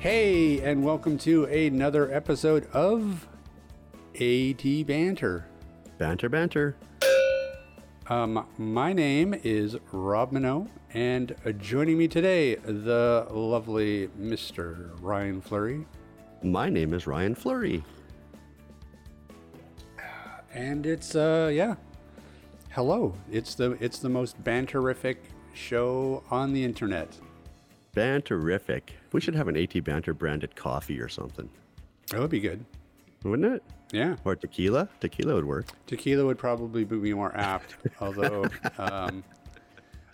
Hey, 0.00 0.60
and 0.60 0.82
welcome 0.82 1.18
to 1.18 1.44
another 1.44 2.10
episode 2.10 2.66
of 2.72 3.28
AT 4.14 4.86
Banter. 4.86 5.44
Banter, 5.98 6.30
banter. 6.30 6.74
Um, 8.06 8.46
my 8.56 8.94
name 8.94 9.34
is 9.44 9.76
Rob 9.92 10.32
Mineault, 10.32 10.68
and 10.94 11.36
joining 11.58 11.98
me 11.98 12.08
today, 12.08 12.54
the 12.54 13.26
lovely 13.30 14.08
Mr. 14.18 14.90
Ryan 15.02 15.42
Fleury. 15.42 15.86
My 16.42 16.70
name 16.70 16.94
is 16.94 17.06
Ryan 17.06 17.34
Fleury. 17.34 17.84
And 20.54 20.86
it's 20.86 21.14
uh 21.14 21.50
yeah. 21.52 21.74
Hello. 22.70 23.14
It's 23.30 23.54
the 23.54 23.72
it's 23.72 23.98
the 23.98 24.08
most 24.08 24.42
banterific 24.42 25.16
show 25.52 26.24
on 26.30 26.54
the 26.54 26.64
internet. 26.64 27.18
Banterific. 27.94 28.82
We 29.12 29.20
should 29.20 29.34
have 29.34 29.48
an 29.48 29.56
AT 29.56 29.82
Banter 29.84 30.14
branded 30.14 30.54
coffee 30.56 31.00
or 31.00 31.08
something, 31.08 31.48
That 32.10 32.20
would 32.20 32.30
be 32.30 32.40
good. 32.40 32.64
wouldn't 33.24 33.52
it? 33.54 33.62
Yeah. 33.92 34.16
Or 34.24 34.36
tequila. 34.36 34.88
Tequila 35.00 35.34
would 35.34 35.44
work. 35.44 35.66
Tequila 35.86 36.24
would 36.24 36.38
probably 36.38 36.84
be 36.84 37.12
more 37.12 37.36
apt, 37.36 37.76
although 38.00 38.46
um, 38.78 39.24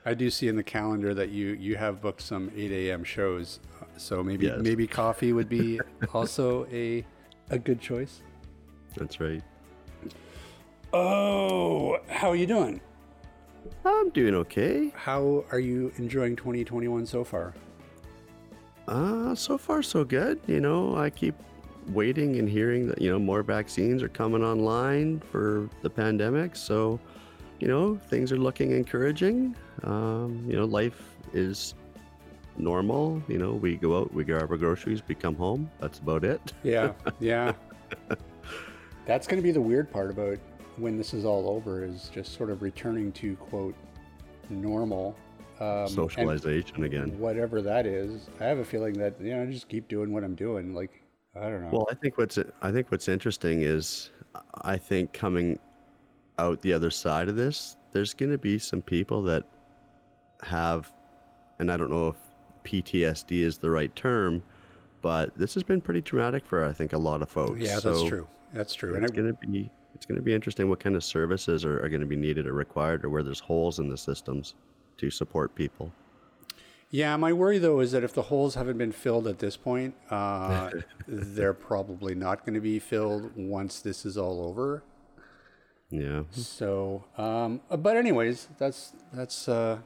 I 0.06 0.14
do 0.14 0.30
see 0.30 0.48
in 0.48 0.56
the 0.56 0.62
calendar 0.62 1.12
that 1.14 1.28
you 1.28 1.48
you 1.48 1.76
have 1.76 2.00
booked 2.00 2.22
some 2.22 2.50
8 2.56 2.72
a.m. 2.72 3.04
shows, 3.04 3.60
so 3.98 4.22
maybe 4.22 4.46
Yes. 4.46 4.60
maybe 4.62 4.86
coffee 4.86 5.32
would 5.34 5.48
be 5.48 5.78
also 6.14 6.66
a 6.72 7.04
a 7.50 7.58
good 7.58 7.80
choice. 7.80 8.22
That's 8.96 9.20
right. 9.20 9.42
Oh, 10.92 11.98
how 12.08 12.30
are 12.30 12.36
you 12.36 12.46
doing? 12.46 12.80
I'm 13.84 14.08
doing 14.10 14.34
okay. 14.36 14.92
How 14.94 15.44
are 15.50 15.58
you 15.60 15.92
enjoying 15.96 16.36
2021 16.36 17.04
so 17.04 17.24
far? 17.24 17.52
Uh, 18.88 19.34
so 19.34 19.58
far 19.58 19.82
so 19.82 20.04
good. 20.04 20.40
You 20.46 20.60
know, 20.60 20.96
I 20.96 21.10
keep 21.10 21.34
waiting 21.88 22.38
and 22.38 22.48
hearing 22.48 22.88
that, 22.88 23.00
you 23.00 23.10
know, 23.10 23.18
more 23.18 23.42
vaccines 23.42 24.02
are 24.02 24.08
coming 24.08 24.42
online 24.42 25.20
for 25.20 25.68
the 25.82 25.90
pandemic. 25.90 26.56
So, 26.56 26.98
you 27.60 27.68
know, 27.68 27.96
things 28.08 28.32
are 28.32 28.36
looking 28.36 28.72
encouraging. 28.72 29.56
Um, 29.84 30.44
you 30.48 30.56
know, 30.56 30.64
life 30.64 31.16
is 31.32 31.74
normal. 32.58 33.22
You 33.28 33.38
know, 33.38 33.52
we 33.52 33.76
go 33.76 33.98
out, 33.98 34.12
we 34.12 34.24
grab 34.24 34.50
our 34.50 34.56
groceries, 34.56 35.02
we 35.06 35.14
come 35.14 35.34
home. 35.34 35.70
That's 35.80 35.98
about 35.98 36.24
it. 36.24 36.52
Yeah, 36.62 36.92
yeah. 37.20 37.52
That's 39.06 39.26
going 39.26 39.40
to 39.40 39.42
be 39.42 39.52
the 39.52 39.60
weird 39.60 39.90
part 39.90 40.10
about 40.10 40.38
when 40.76 40.96
this 40.96 41.14
is 41.14 41.24
all 41.24 41.48
over 41.48 41.84
is 41.84 42.10
just 42.12 42.36
sort 42.36 42.50
of 42.50 42.62
returning 42.62 43.12
to 43.12 43.36
quote 43.36 43.74
normal. 44.50 45.16
Um, 45.58 45.88
Socialization 45.88 46.84
again. 46.84 47.18
whatever 47.18 47.62
that 47.62 47.86
is. 47.86 48.28
I 48.40 48.44
have 48.44 48.58
a 48.58 48.64
feeling 48.64 48.94
that 48.94 49.18
you 49.20 49.34
know, 49.34 49.42
I 49.42 49.46
just 49.46 49.68
keep 49.68 49.88
doing 49.88 50.12
what 50.12 50.22
I'm 50.22 50.34
doing. 50.34 50.74
Like 50.74 51.02
I 51.34 51.48
don't 51.48 51.62
know. 51.62 51.70
Well, 51.72 51.86
I 51.90 51.94
think 51.94 52.18
what's 52.18 52.38
I 52.62 52.70
think 52.70 52.90
what's 52.90 53.08
interesting 53.08 53.62
is 53.62 54.10
I 54.62 54.76
think 54.76 55.12
coming 55.12 55.58
out 56.38 56.60
the 56.60 56.72
other 56.72 56.90
side 56.90 57.28
of 57.28 57.36
this, 57.36 57.76
there's 57.92 58.12
going 58.14 58.32
to 58.32 58.38
be 58.38 58.58
some 58.58 58.82
people 58.82 59.22
that 59.22 59.44
have, 60.42 60.92
and 61.58 61.72
I 61.72 61.76
don't 61.76 61.90
know 61.90 62.08
if 62.08 62.16
PTSD 62.64 63.40
is 63.40 63.58
the 63.58 63.70
right 63.70 63.94
term, 63.96 64.42
but 65.00 65.36
this 65.36 65.54
has 65.54 65.62
been 65.62 65.80
pretty 65.80 66.02
traumatic 66.02 66.44
for 66.44 66.64
I 66.64 66.72
think 66.72 66.92
a 66.92 66.98
lot 66.98 67.22
of 67.22 67.30
folks. 67.30 67.60
yeah, 67.60 67.80
that's 67.80 68.02
true. 68.04 68.26
That's 68.52 68.74
true. 68.74 68.94
And 68.94 69.04
It's 69.04 69.12
going 69.12 69.28
to 69.28 69.46
be 69.46 69.70
it's 69.94 70.04
going 70.04 70.16
to 70.16 70.22
be 70.22 70.34
interesting 70.34 70.68
what 70.68 70.80
kind 70.80 70.94
of 70.94 71.02
services 71.02 71.64
are, 71.64 71.82
are 71.82 71.88
going 71.88 72.02
to 72.02 72.06
be 72.06 72.16
needed 72.16 72.46
or 72.46 72.52
required, 72.52 73.04
or 73.04 73.08
where 73.08 73.22
there's 73.22 73.40
holes 73.40 73.78
in 73.78 73.88
the 73.88 73.96
systems 73.96 74.54
to 74.98 75.10
support 75.10 75.54
people. 75.54 75.92
yeah, 76.90 77.16
my 77.16 77.32
worry 77.32 77.58
though 77.58 77.80
is 77.80 77.92
that 77.92 78.02
if 78.04 78.12
the 78.14 78.22
holes 78.22 78.54
haven't 78.54 78.78
been 78.78 78.92
filled 78.92 79.26
at 79.26 79.38
this 79.38 79.56
point, 79.56 79.94
uh, 80.10 80.70
they're 81.08 81.52
probably 81.54 82.14
not 82.14 82.44
going 82.46 82.54
to 82.54 82.60
be 82.60 82.78
filled 82.78 83.32
once 83.36 83.80
this 83.80 84.06
is 84.06 84.16
all 84.16 84.40
over. 84.46 84.82
Yeah, 85.90 86.24
So, 86.32 87.04
um, 87.16 87.60
but 87.70 87.96
anyways, 87.96 88.48
that's 88.58 88.92
that's. 89.12 89.48
Uh, 89.48 89.78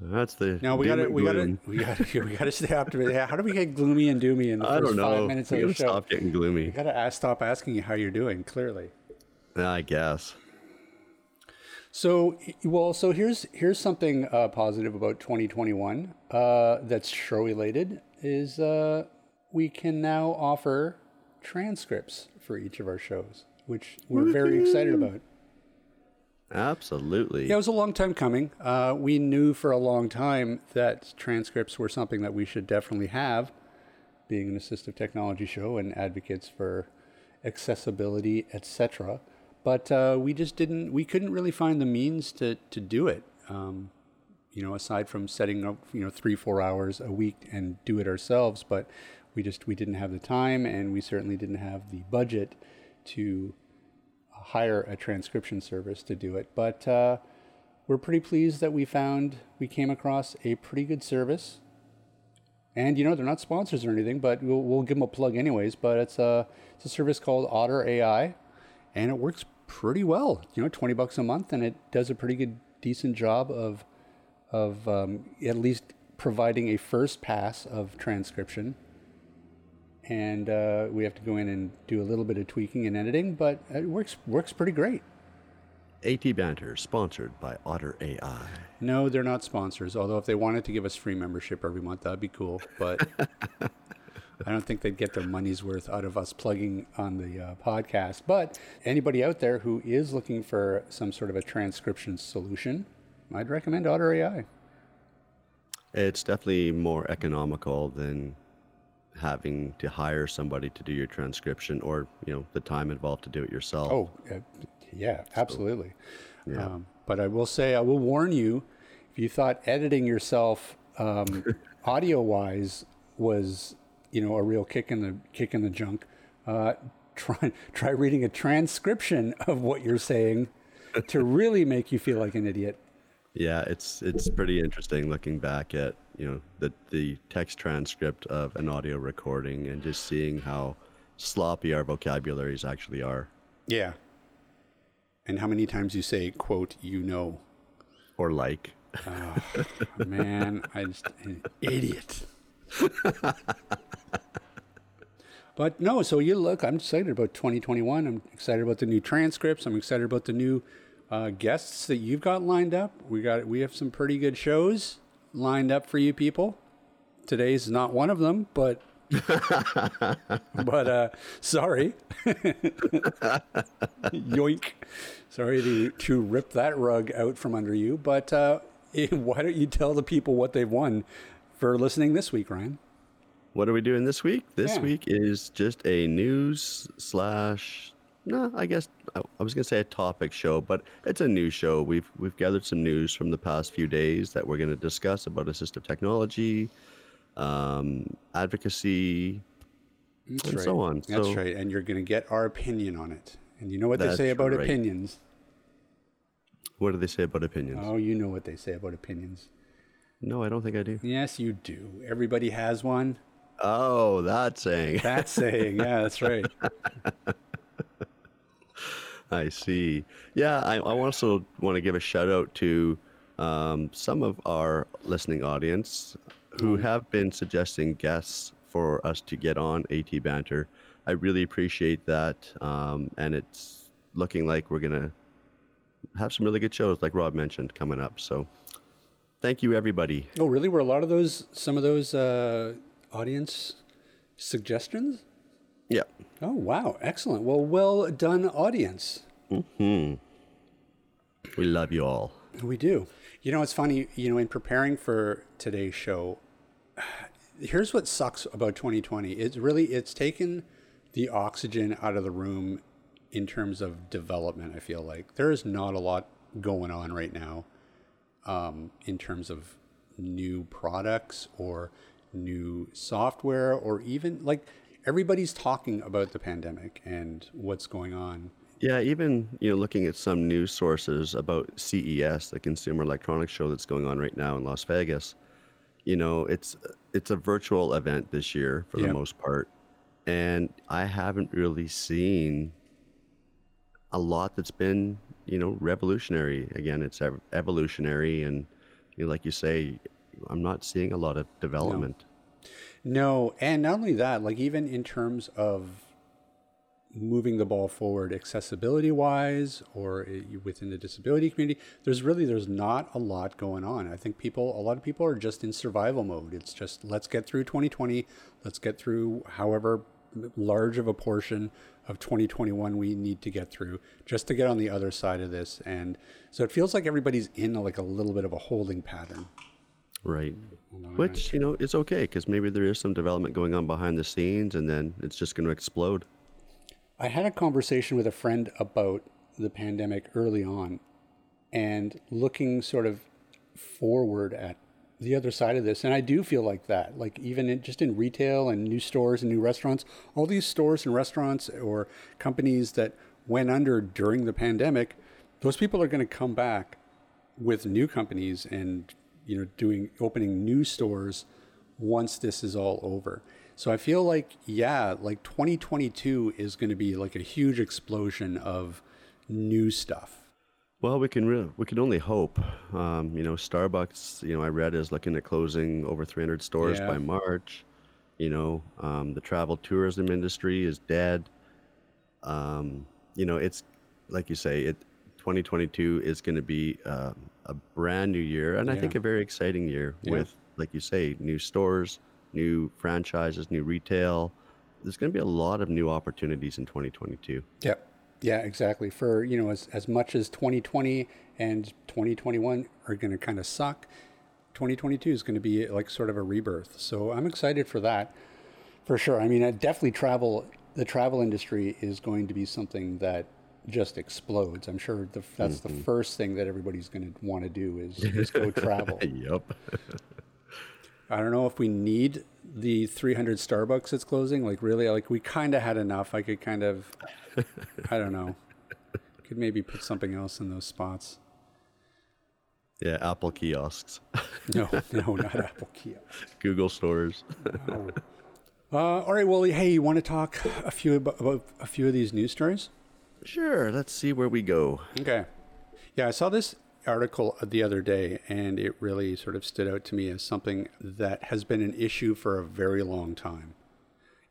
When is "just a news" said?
185.48-186.86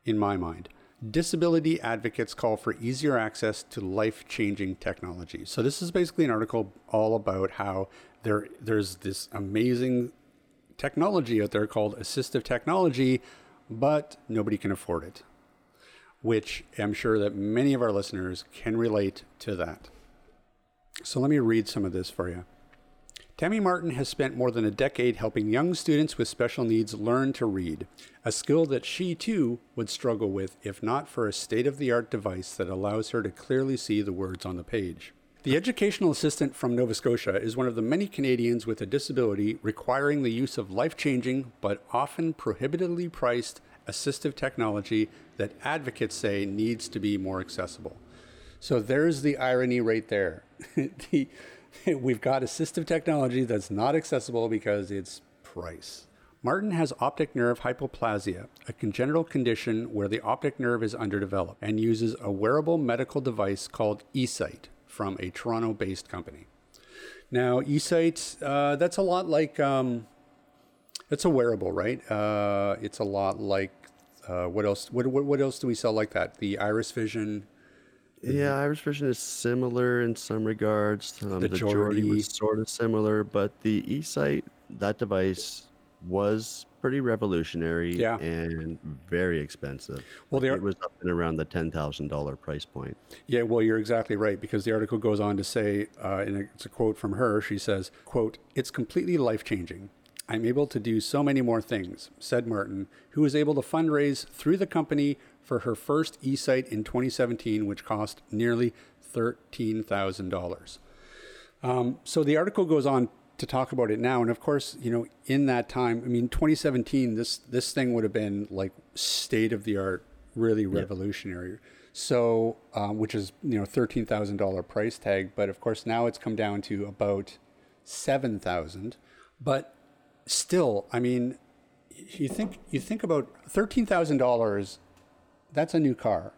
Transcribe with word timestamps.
in 0.05 0.17
my 0.17 0.37
mind. 0.37 0.69
Disability 1.11 1.81
advocates 1.81 2.33
call 2.33 2.55
for 2.55 2.75
easier 2.79 3.17
access 3.17 3.63
to 3.63 3.81
life 3.81 4.25
changing 4.27 4.77
technology. 4.77 5.43
So, 5.45 5.61
this 5.61 5.81
is 5.81 5.91
basically 5.91 6.25
an 6.25 6.31
article 6.31 6.73
all 6.87 7.15
about 7.15 7.51
how 7.51 7.89
there, 8.23 8.47
there's 8.61 8.97
this 8.97 9.27
amazing 9.31 10.13
technology 10.77 11.41
out 11.41 11.51
there 11.51 11.67
called 11.67 11.97
assistive 11.97 12.43
technology, 12.43 13.21
but 13.69 14.17
nobody 14.29 14.57
can 14.57 14.71
afford 14.71 15.03
it, 15.03 15.23
which 16.25 16.63
I'm 16.79 16.93
sure 16.93 17.19
that 17.19 17.35
many 17.35 17.75
of 17.75 17.83
our 17.83 17.91
listeners 17.91 18.45
can 18.51 18.77
relate 18.77 19.23
to 19.39 19.55
that. 19.57 19.89
So 21.03 21.19
let 21.19 21.29
me 21.29 21.37
read 21.37 21.67
some 21.67 21.85
of 21.85 21.93
this 21.93 22.09
for 22.09 22.27
you. 22.27 22.45
Tammy 23.37 23.59
Martin 23.59 23.91
has 23.91 24.09
spent 24.09 24.35
more 24.35 24.49
than 24.49 24.65
a 24.65 24.71
decade 24.71 25.17
helping 25.17 25.51
young 25.51 25.75
students 25.75 26.17
with 26.17 26.27
special 26.27 26.63
needs 26.63 26.95
learn 26.95 27.31
to 27.33 27.45
read, 27.45 27.85
a 28.23 28.31
skill 28.31 28.65
that 28.65 28.85
she 28.85 29.13
too 29.13 29.59
would 29.75 29.89
struggle 29.89 30.31
with 30.31 30.57
if 30.63 30.81
not 30.81 31.07
for 31.07 31.27
a 31.27 31.33
state 31.33 31.67
of 31.67 31.77
the 31.77 31.91
art 31.91 32.09
device 32.09 32.55
that 32.55 32.69
allows 32.69 33.11
her 33.11 33.21
to 33.21 33.29
clearly 33.29 33.77
see 33.77 34.01
the 34.01 34.13
words 34.13 34.47
on 34.47 34.57
the 34.57 34.63
page. 34.63 35.13
The 35.43 35.55
educational 35.55 36.09
assistant 36.09 36.55
from 36.55 36.75
Nova 36.75 36.95
Scotia 36.95 37.35
is 37.35 37.55
one 37.55 37.67
of 37.67 37.75
the 37.75 37.81
many 37.83 38.07
Canadians 38.07 38.65
with 38.65 38.81
a 38.81 38.87
disability 38.87 39.59
requiring 39.61 40.23
the 40.23 40.31
use 40.31 40.57
of 40.57 40.71
life 40.71 40.97
changing 40.97 41.51
but 41.61 41.83
often 41.93 42.33
prohibitively 42.33 43.09
priced 43.09 43.61
assistive 43.87 44.35
technology 44.35 45.09
that 45.37 45.51
advocates 45.63 46.15
say 46.15 46.45
needs 46.45 46.87
to 46.89 46.99
be 46.99 47.17
more 47.17 47.39
accessible. 47.39 47.97
So 48.59 48.79
there's 48.79 49.21
the 49.21 49.37
irony 49.37 49.81
right 49.81 50.07
there. 50.07 50.43
the, 50.75 51.27
we've 51.85 52.21
got 52.21 52.41
assistive 52.41 52.85
technology 52.85 53.43
that's 53.43 53.69
not 53.69 53.95
accessible 53.95 54.49
because 54.49 54.91
it's 54.91 55.21
price. 55.43 56.07
Martin 56.41 56.71
has 56.71 56.93
optic 56.99 57.35
nerve 57.35 57.61
hypoplasia, 57.61 58.47
a 58.67 58.73
congenital 58.73 59.23
condition 59.23 59.91
where 59.93 60.07
the 60.07 60.21
optic 60.21 60.59
nerve 60.59 60.83
is 60.83 60.93
underdeveloped, 60.93 61.57
and 61.59 61.79
uses 61.79 62.15
a 62.21 62.31
wearable 62.31 62.77
medical 62.77 63.19
device 63.19 63.67
called 63.67 64.03
eSight 64.13 64.65
from 64.85 65.17
a 65.19 65.31
Toronto 65.31 65.73
based 65.73 66.07
company. 66.07 66.45
Now, 67.31 67.61
eSight, 67.61 68.37
uh, 68.43 68.75
that's 68.75 68.97
a 68.97 69.01
lot 69.01 69.27
like, 69.27 69.59
um, 69.59 70.05
it's 71.09 71.25
a 71.25 71.29
wearable, 71.29 71.71
right? 71.71 71.99
Uh, 72.11 72.75
it's 72.81 72.99
a 72.99 73.03
lot 73.03 73.39
like, 73.39 73.71
uh, 74.27 74.45
what 74.45 74.65
else? 74.65 74.91
What, 74.91 75.07
what, 75.07 75.25
what 75.25 75.39
else 75.41 75.59
do 75.59 75.67
we 75.67 75.75
sell 75.75 75.93
like 75.93 76.11
that? 76.11 76.37
The 76.39 76.57
Iris 76.57 76.91
Vision, 76.91 77.45
Yeah, 78.21 78.55
Iris 78.55 78.79
Vision 78.79 79.07
is 79.09 79.19
similar 79.19 80.01
in 80.01 80.15
some 80.15 80.43
regards. 80.45 81.21
Um, 81.23 81.39
the 81.41 81.49
Jordy 81.49 82.01
Jordy. 82.01 82.03
was 82.09 82.25
sort 82.35 82.59
of 82.59 82.67
similar, 82.69 83.23
but 83.23 83.51
the 83.61 83.83
eSight, 83.83 84.43
that 84.79 84.97
device 84.97 85.63
was 86.07 86.65
pretty 86.81 86.99
revolutionary 86.99 87.95
Yeah. 87.95 88.17
and 88.19 88.77
very 89.09 89.39
expensive. 89.39 90.03
Well, 90.29 90.43
it 90.43 90.61
was 90.61 90.75
up 90.83 90.91
and 91.01 91.09
around 91.09 91.37
the 91.37 91.45
ten 91.45 91.71
thousand 91.71 92.09
dollar 92.09 92.35
price 92.35 92.65
point. 92.65 92.95
Yeah, 93.27 93.41
well, 93.43 93.61
you're 93.61 93.79
exactly 93.79 94.15
right 94.15 94.39
because 94.39 94.65
the 94.65 94.71
article 94.71 94.97
goes 94.99 95.19
on 95.19 95.35
to 95.37 95.43
say, 95.43 95.87
uh, 96.03 96.23
and 96.25 96.37
it's 96.53 96.65
a 96.65 96.69
quote 96.69 96.97
from 96.97 97.13
her. 97.13 97.41
She 97.41 97.57
says, 97.57 97.89
"quote 98.05 98.37
It's 98.55 98.69
completely 98.71 99.17
life 99.17 99.43
changing. 99.43 99.89
I'm 100.27 100.45
able 100.45 100.67
to 100.67 100.79
do 100.79 100.99
so 100.99 101.23
many 101.23 101.41
more 101.41 101.61
things," 101.61 102.09
said 102.19 102.47
Martin, 102.47 102.87
who 103.11 103.21
was 103.21 103.35
able 103.35 103.55
to 103.55 103.61
fundraise 103.61 104.27
through 104.27 104.57
the 104.57 104.67
company 104.67 105.17
for 105.41 105.59
her 105.59 105.75
first 105.75 106.21
eSight 106.21 106.67
in 106.69 106.83
2017, 106.83 107.65
which 107.65 107.85
cost 107.85 108.21
nearly 108.31 108.73
thirteen 109.01 109.83
thousand 109.83 110.29
dollars. 110.29 110.79
Um, 111.63 111.99
so 112.03 112.23
the 112.23 112.37
article 112.37 112.65
goes 112.65 112.85
on 112.85 113.09
to 113.37 113.45
talk 113.45 113.71
about 113.71 113.91
it 113.91 113.99
now, 113.99 114.21
and 114.21 114.31
of 114.31 114.39
course, 114.39 114.77
you 114.79 114.91
know, 114.91 115.05
in 115.25 115.45
that 115.47 115.67
time, 115.67 116.01
I 116.05 116.07
mean, 116.07 116.29
2017, 116.29 117.15
this 117.15 117.37
this 117.37 117.73
thing 117.73 117.93
would 117.93 118.03
have 118.03 118.13
been 118.13 118.47
like 118.49 118.71
state 118.93 119.51
of 119.53 119.63
the 119.63 119.77
art, 119.77 120.05
really 120.35 120.65
revolutionary. 120.65 121.59
So, 121.93 122.57
um, 122.73 122.97
which 122.97 123.15
is 123.15 123.31
you 123.43 123.57
know, 123.57 123.65
thirteen 123.65 124.05
thousand 124.05 124.37
dollar 124.37 124.63
price 124.63 124.97
tag, 124.97 125.31
but 125.35 125.49
of 125.49 125.59
course 125.59 125.85
now 125.85 126.07
it's 126.07 126.17
come 126.17 126.35
down 126.35 126.61
to 126.63 126.85
about 126.85 127.37
seven 127.83 128.39
thousand. 128.39 128.97
But 129.39 129.74
still, 130.25 130.85
I 130.91 130.99
mean, 130.99 131.37
you 131.89 132.27
think 132.27 132.59
you 132.69 132.79
think 132.79 133.03
about 133.03 133.27
thirteen 133.47 133.85
thousand 133.85 134.17
dollars. 134.17 134.79
That's 135.53 135.73
a 135.73 135.79
new 135.79 135.95
car. 135.95 136.33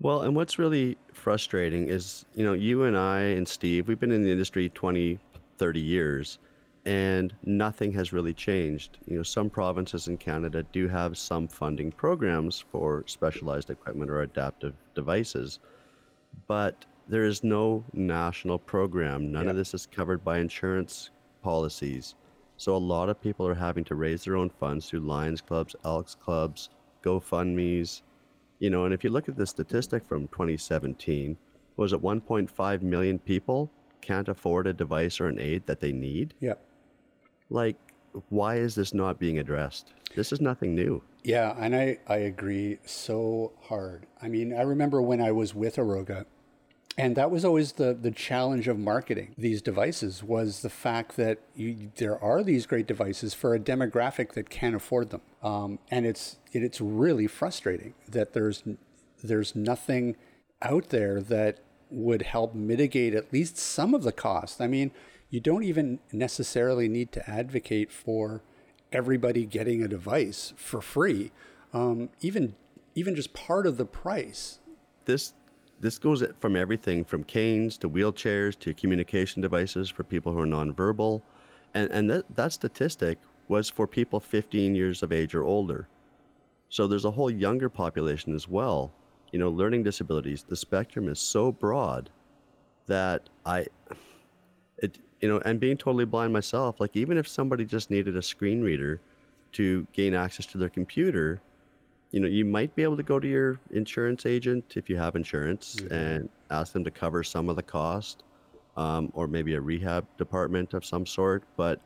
Well, 0.00 0.22
and 0.22 0.36
what's 0.36 0.58
really 0.58 0.96
frustrating 1.12 1.88
is, 1.88 2.24
you 2.34 2.44
know, 2.44 2.52
you 2.52 2.84
and 2.84 2.96
I 2.96 3.20
and 3.20 3.48
Steve, 3.48 3.88
we've 3.88 3.98
been 3.98 4.12
in 4.12 4.22
the 4.22 4.30
industry 4.30 4.68
20, 4.68 5.18
30 5.56 5.80
years, 5.80 6.38
and 6.84 7.34
nothing 7.44 7.92
has 7.92 8.12
really 8.12 8.32
changed. 8.32 8.98
You 9.06 9.16
know, 9.16 9.22
some 9.24 9.50
provinces 9.50 10.06
in 10.06 10.16
Canada 10.16 10.62
do 10.72 10.86
have 10.86 11.18
some 11.18 11.48
funding 11.48 11.90
programs 11.90 12.64
for 12.70 13.02
specialized 13.08 13.70
equipment 13.70 14.08
or 14.08 14.22
adaptive 14.22 14.74
devices, 14.94 15.58
but 16.46 16.84
there 17.08 17.24
is 17.24 17.42
no 17.42 17.82
national 17.92 18.58
program. 18.58 19.32
None 19.32 19.48
of 19.48 19.56
this 19.56 19.74
is 19.74 19.86
covered 19.86 20.22
by 20.22 20.38
insurance 20.38 21.10
policies. 21.42 22.14
So 22.58 22.74
a 22.74 22.76
lot 22.76 23.08
of 23.08 23.20
people 23.20 23.46
are 23.46 23.54
having 23.54 23.84
to 23.84 23.94
raise 23.94 24.24
their 24.24 24.36
own 24.36 24.50
funds 24.50 24.88
through 24.88 25.00
Lions 25.00 25.40
Clubs, 25.40 25.76
Elks 25.84 26.16
Clubs, 26.16 26.70
GoFundMe's, 27.04 28.02
you 28.58 28.68
know, 28.68 28.84
and 28.84 28.92
if 28.92 29.04
you 29.04 29.10
look 29.10 29.28
at 29.28 29.36
the 29.36 29.46
statistic 29.46 30.04
from 30.08 30.26
2017, 30.28 31.36
was 31.76 31.92
it 31.92 32.02
1.5 32.02 32.82
million 32.82 33.20
people 33.20 33.70
can't 34.00 34.28
afford 34.28 34.66
a 34.66 34.72
device 34.72 35.20
or 35.20 35.28
an 35.28 35.38
aid 35.38 35.66
that 35.66 35.78
they 35.78 35.92
need? 35.92 36.34
Yeah. 36.40 36.54
Like, 37.48 37.76
why 38.28 38.56
is 38.56 38.74
this 38.74 38.92
not 38.92 39.20
being 39.20 39.38
addressed? 39.38 39.92
This 40.16 40.32
is 40.32 40.40
nothing 40.40 40.74
new. 40.74 41.00
Yeah, 41.22 41.54
and 41.58 41.76
I, 41.76 41.98
I 42.08 42.16
agree 42.16 42.78
so 42.84 43.52
hard. 43.62 44.06
I 44.20 44.26
mean, 44.26 44.52
I 44.52 44.62
remember 44.62 45.00
when 45.00 45.20
I 45.20 45.30
was 45.30 45.54
with 45.54 45.76
Aroga, 45.76 46.26
and 46.98 47.14
that 47.14 47.30
was 47.30 47.44
always 47.44 47.72
the, 47.72 47.94
the 47.94 48.10
challenge 48.10 48.66
of 48.66 48.76
marketing 48.76 49.32
these 49.38 49.62
devices 49.62 50.24
was 50.24 50.62
the 50.62 50.68
fact 50.68 51.16
that 51.16 51.38
you, 51.54 51.92
there 51.96 52.22
are 52.22 52.42
these 52.42 52.66
great 52.66 52.88
devices 52.88 53.32
for 53.32 53.54
a 53.54 53.60
demographic 53.60 54.32
that 54.32 54.50
can't 54.50 54.74
afford 54.74 55.10
them. 55.10 55.20
Um, 55.40 55.78
and 55.92 56.04
it's 56.04 56.38
it, 56.52 56.64
it's 56.64 56.80
really 56.80 57.28
frustrating 57.28 57.94
that 58.08 58.32
there's 58.32 58.64
there's 59.22 59.54
nothing 59.54 60.16
out 60.60 60.88
there 60.88 61.20
that 61.22 61.60
would 61.88 62.22
help 62.22 62.54
mitigate 62.54 63.14
at 63.14 63.32
least 63.32 63.56
some 63.56 63.94
of 63.94 64.02
the 64.02 64.12
cost. 64.12 64.60
I 64.60 64.66
mean, 64.66 64.90
you 65.30 65.40
don't 65.40 65.62
even 65.62 66.00
necessarily 66.12 66.88
need 66.88 67.12
to 67.12 67.30
advocate 67.30 67.92
for 67.92 68.42
everybody 68.92 69.46
getting 69.46 69.82
a 69.82 69.88
device 69.88 70.52
for 70.56 70.80
free. 70.80 71.30
Um, 71.72 72.10
even 72.20 72.56
even 72.96 73.14
just 73.14 73.32
part 73.34 73.68
of 73.68 73.76
the 73.76 73.84
price. 73.84 74.58
This 75.04 75.32
this 75.80 75.98
goes 75.98 76.24
from 76.40 76.56
everything 76.56 77.04
from 77.04 77.24
canes 77.24 77.78
to 77.78 77.88
wheelchairs 77.88 78.58
to 78.60 78.74
communication 78.74 79.42
devices 79.42 79.88
for 79.88 80.04
people 80.04 80.32
who 80.32 80.40
are 80.40 80.46
nonverbal, 80.46 81.22
and 81.74 81.90
and 81.90 82.10
that 82.10 82.24
that 82.34 82.52
statistic 82.52 83.18
was 83.48 83.70
for 83.70 83.86
people 83.86 84.20
15 84.20 84.74
years 84.74 85.02
of 85.02 85.12
age 85.12 85.34
or 85.34 85.42
older. 85.42 85.88
So 86.68 86.86
there's 86.86 87.06
a 87.06 87.10
whole 87.10 87.30
younger 87.30 87.68
population 87.68 88.34
as 88.34 88.46
well. 88.46 88.92
You 89.32 89.38
know, 89.38 89.48
learning 89.50 89.82
disabilities. 89.82 90.44
The 90.46 90.56
spectrum 90.56 91.08
is 91.08 91.18
so 91.18 91.52
broad 91.52 92.10
that 92.86 93.28
I, 93.46 93.66
it 94.78 94.98
you 95.20 95.28
know, 95.28 95.40
and 95.44 95.58
being 95.58 95.76
totally 95.76 96.04
blind 96.04 96.32
myself, 96.32 96.80
like 96.80 96.96
even 96.96 97.18
if 97.18 97.26
somebody 97.26 97.64
just 97.64 97.90
needed 97.90 98.16
a 98.16 98.22
screen 98.22 98.62
reader 98.62 99.00
to 99.52 99.86
gain 99.92 100.14
access 100.14 100.46
to 100.46 100.58
their 100.58 100.68
computer, 100.68 101.40
you 102.10 102.20
know, 102.20 102.28
you 102.28 102.44
might 102.44 102.74
be 102.74 102.82
able 102.82 102.96
to 102.96 103.02
go 103.02 103.20
to 103.20 103.28
your 103.28 103.60
insurance 103.70 104.24
agent 104.24 104.74
if 104.76 104.88
you 104.88 104.96
have 104.96 105.14
insurance 105.14 105.76
and 105.90 106.28
ask 106.50 106.72
them 106.72 106.84
to 106.84 106.90
cover 106.90 107.22
some 107.22 107.48
of 107.48 107.56
the 107.56 107.62
cost, 107.62 108.24
um, 108.76 109.10
or 109.14 109.26
maybe 109.26 109.54
a 109.54 109.60
rehab 109.60 110.06
department 110.16 110.72
of 110.72 110.84
some 110.84 111.04
sort. 111.04 111.44
But 111.56 111.80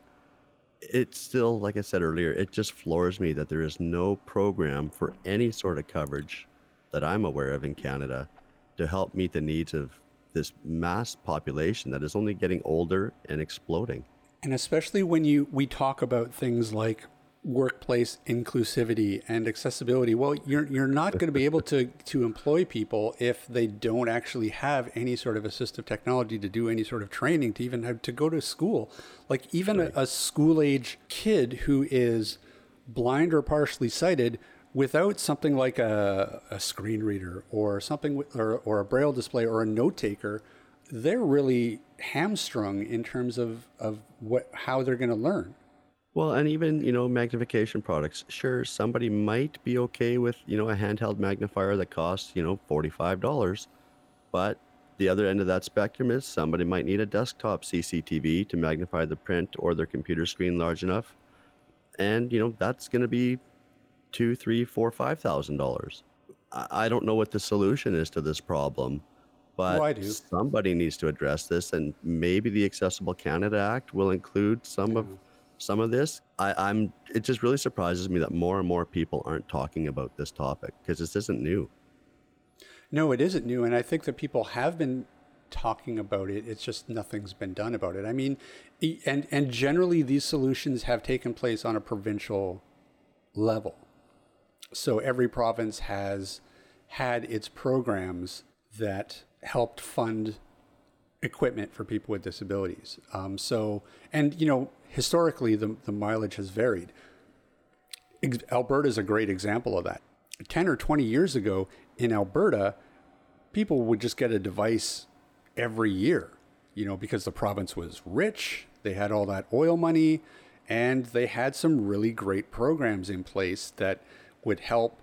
it's 0.81 1.19
still, 1.19 1.59
like 1.59 1.77
I 1.77 1.81
said 1.81 2.03
earlier, 2.03 2.33
it 2.33 2.53
just 2.53 2.73
floors 2.73 3.19
me 3.19 3.33
that 3.33 3.49
there 3.49 3.63
is 3.63 3.81
no 3.81 4.17
program 4.17 4.91
for 4.91 5.15
any 5.25 5.51
sort 5.51 5.79
of 5.79 5.89
coverage 5.89 6.47
that 6.93 7.03
I'm 7.03 7.25
aware 7.25 7.51
of 7.51 7.65
in 7.65 7.75
Canada 7.75 8.29
to 8.77 8.87
help 8.87 9.15
meet 9.15 9.33
the 9.33 9.41
needs 9.41 9.75
of 9.75 9.91
this 10.35 10.53
mass 10.65 11.15
population 11.15 11.91
that 11.91 12.03
is 12.03 12.15
only 12.15 12.35
getting 12.35 12.63
older 12.65 13.13
and 13.29 13.41
exploding. 13.41 14.05
And 14.43 14.55
especially 14.55 15.03
when 15.03 15.25
you 15.25 15.49
we 15.53 15.67
talk 15.67 16.03
about 16.03 16.35
things 16.35 16.73
like 16.73 17.07
workplace 17.45 18.19
inclusivity 18.27 19.23
and 19.27 19.49
accessibility. 19.49 20.15
Well, 20.15 20.37
you're 20.47 20.67
you're 20.67 20.87
not 20.87 21.15
going 21.15 21.27
to 21.27 21.33
be 21.33 21.45
able 21.45 21.61
to 21.63 21.87
to 21.87 22.25
employ 22.25 22.65
people 22.65 23.17
if 23.19 23.47
they 23.49 23.67
don't 23.67 24.09
actually 24.09 24.51
have 24.51 24.91
any 24.95 25.17
sort 25.17 25.37
of 25.37 25.45
assistive 25.45 25.85
technology 25.85 26.39
to 26.39 26.49
do 26.49 26.69
any 26.69 26.85
sort 26.85 27.03
of 27.03 27.11
training 27.11 27.55
to 27.55 27.65
even 27.65 27.83
have 27.83 28.01
to 28.03 28.13
go 28.13 28.29
to 28.29 28.41
school. 28.41 28.91
Like 29.29 29.53
even 29.53 29.79
right. 29.79 29.93
a, 29.95 30.03
a 30.03 30.07
school 30.07 30.63
age 30.63 30.99
kid 31.09 31.61
who 31.65 31.87
is 31.91 32.39
blind 32.87 33.35
or 33.35 33.43
partially 33.43 33.89
sighted 33.89 34.39
without 34.75 35.21
something 35.21 35.57
like 35.57 35.79
a, 35.79 36.43
a 36.51 36.59
screen 36.59 37.03
reader 37.03 37.45
or 37.51 37.81
something 37.81 38.23
or, 38.35 38.59
or 38.65 38.81
a 38.81 38.85
braille 38.85 39.13
display 39.13 39.45
or 39.45 39.63
a 39.63 39.67
note 39.67 39.97
taker, 39.97 40.43
they're 40.91 41.21
really 41.21 41.81
hamstrung 42.01 42.85
in 42.85 43.05
terms 43.05 43.39
of, 43.39 43.67
of 43.79 43.99
what 44.21 44.49
how 44.53 44.83
they're 44.83 44.97
going 44.97 45.11
to 45.11 45.17
learn. 45.17 45.55
Well, 46.15 46.33
and 46.33 46.47
even, 46.47 46.83
you 46.85 46.93
know, 46.93 47.09
magnification 47.09 47.81
products. 47.81 48.25
Sure, 48.29 48.65
somebody 48.65 49.09
might 49.09 49.63
be 49.65 49.79
okay 49.79 50.19
with, 50.19 50.37
you 50.47 50.59
know, 50.59 50.69
a 50.69 50.77
handheld 50.77 51.19
magnifier 51.19 51.75
that 51.77 51.91
costs, 51.91 52.33
you 52.35 52.43
know, 52.43 52.61
$45. 52.71 53.67
But 54.31 54.59
the 54.99 55.09
other 55.09 55.27
end 55.27 55.41
of 55.41 55.47
that 55.47 55.65
spectrum 55.65 56.11
is 56.11 56.27
somebody 56.27 56.65
might 56.65 56.85
need 56.85 57.01
a 57.01 57.07
desktop 57.07 57.65
CCTV 57.65 58.47
to 58.49 58.57
magnify 58.59 59.07
the 59.07 59.17
print 59.17 59.57
or 59.59 59.75
their 59.75 59.87
computer 59.87 60.27
screen 60.27 60.59
large 60.59 60.83
enough. 60.83 61.17
And, 61.99 62.31
you 62.31 62.41
know, 62.41 62.55
that's 62.59 62.89
going 62.89 63.03
to 63.03 63.09
be 63.09 63.39
two, 64.13 64.37
three, 64.37 64.65
four, 64.65 64.91
five 64.91 65.19
thousand 65.19 65.57
dollars. 65.57 66.05
I 66.53 66.91
don't 66.91 67.07
know 67.07 67.15
what 67.15 67.31
the 67.31 67.41
solution 67.41 67.95
is 67.95 68.11
to 68.11 68.21
this 68.21 68.39
problem, 68.39 69.01
but 69.57 69.81
oh, 69.81 70.03
somebody 70.03 70.75
needs 70.75 70.99
to 70.99 71.09
address 71.09 71.47
this, 71.47 71.73
and 71.73 71.95
maybe 72.03 72.51
the 72.51 72.63
Accessible 72.67 73.15
Canada 73.15 73.59
Act 73.59 73.95
will 73.95 74.11
include 74.11 74.67
some 74.67 74.99
of 74.99 75.07
mm. 75.07 75.17
Some 75.63 75.81
of 75.81 75.91
this. 75.91 76.21
I, 76.39 76.55
I'm. 76.57 76.93
It 77.15 77.25
just 77.25 77.43
really 77.43 77.57
surprises 77.57 78.09
me 78.09 78.19
that 78.21 78.33
more 78.33 78.59
and 78.59 78.67
more 78.67 78.85
people 78.85 79.23
aren't 79.25 79.49
talking 79.49 79.89
about 79.89 80.17
this 80.17 80.31
topic 80.31 80.75
because 80.83 80.99
this 80.99 81.17
isn't 81.17 81.41
new. 81.41 81.71
No, 82.91 83.13
it 83.13 83.21
isn't 83.21 83.47
new, 83.47 83.65
and 83.65 83.75
I 83.75 83.83
think 83.83 84.05
that 84.05 84.17
people 84.17 84.45
have 84.45 84.77
been 84.77 85.07
talking 85.51 85.99
about 85.99 86.31
it. 86.31 86.47
It's 86.47 86.65
just 86.65 86.89
nothing's 86.89 87.33
been 87.33 87.55
done 87.55 87.75
about 87.75 87.97
it. 87.97 88.05
I 88.05 88.13
mean, 88.13 88.37
and 89.07 89.27
and 89.31 89.51
generally 89.51 90.03
these 90.03 90.25
solutions 90.25 90.85
have 90.85 91.03
taken 91.03 91.35
place 91.35 91.65
on 91.65 91.77
a 91.77 91.81
provincial 91.81 92.63
level. 93.35 93.77
So 94.73 94.99
every 94.99 95.29
province 95.29 95.81
has 95.81 96.41
had 96.89 97.25
its 97.25 97.49
programs 97.49 98.45
that 98.79 99.23
helped 99.43 99.81
fund 99.81 100.37
equipment 101.23 101.73
for 101.73 101.85
people 101.85 102.13
with 102.13 102.23
disabilities. 102.23 102.99
Um, 103.13 103.39
so, 103.39 103.83
and 104.13 104.39
you 104.41 104.47
know, 104.47 104.71
historically, 104.93 105.57
the, 105.57 105.75
the 105.85 105.93
mileage 105.93 106.37
has 106.37 106.51
varied. 106.51 106.93
Alberta 108.53 108.89
is 108.89 108.99
a 108.99 109.03
great 109.03 109.31
example 109.31 109.77
of 109.79 109.85
that. 109.85 110.03
10 110.49 110.69
or 110.69 110.77
20 110.77 111.03
years 111.03 111.35
ago 111.35 111.67
in 111.97 112.13
Alberta, 112.13 112.75
people 113.53 113.83
would 113.83 114.01
just 114.01 114.19
get 114.19 114.31
a 114.31 114.39
device 114.39 115.07
every 115.57 115.91
year, 115.91 116.31
you 116.75 116.85
know, 116.85 116.97
because 116.97 117.25
the 117.25 117.33
province 117.33 117.75
was 117.75 118.03
rich, 118.05 118.67
they 118.83 118.93
had 118.93 119.11
all 119.11 119.25
that 119.25 119.47
oil 119.51 119.79
money, 119.79 120.21
and 120.69 121.07
they 121.07 121.27
had 121.27 121.57
some 121.57 121.87
really 121.87 122.13
great 122.13 122.51
programs 122.51 123.09
in 123.09 123.25
place 123.25 123.73
that 123.77 124.03
would 124.45 124.61
help 124.61 125.01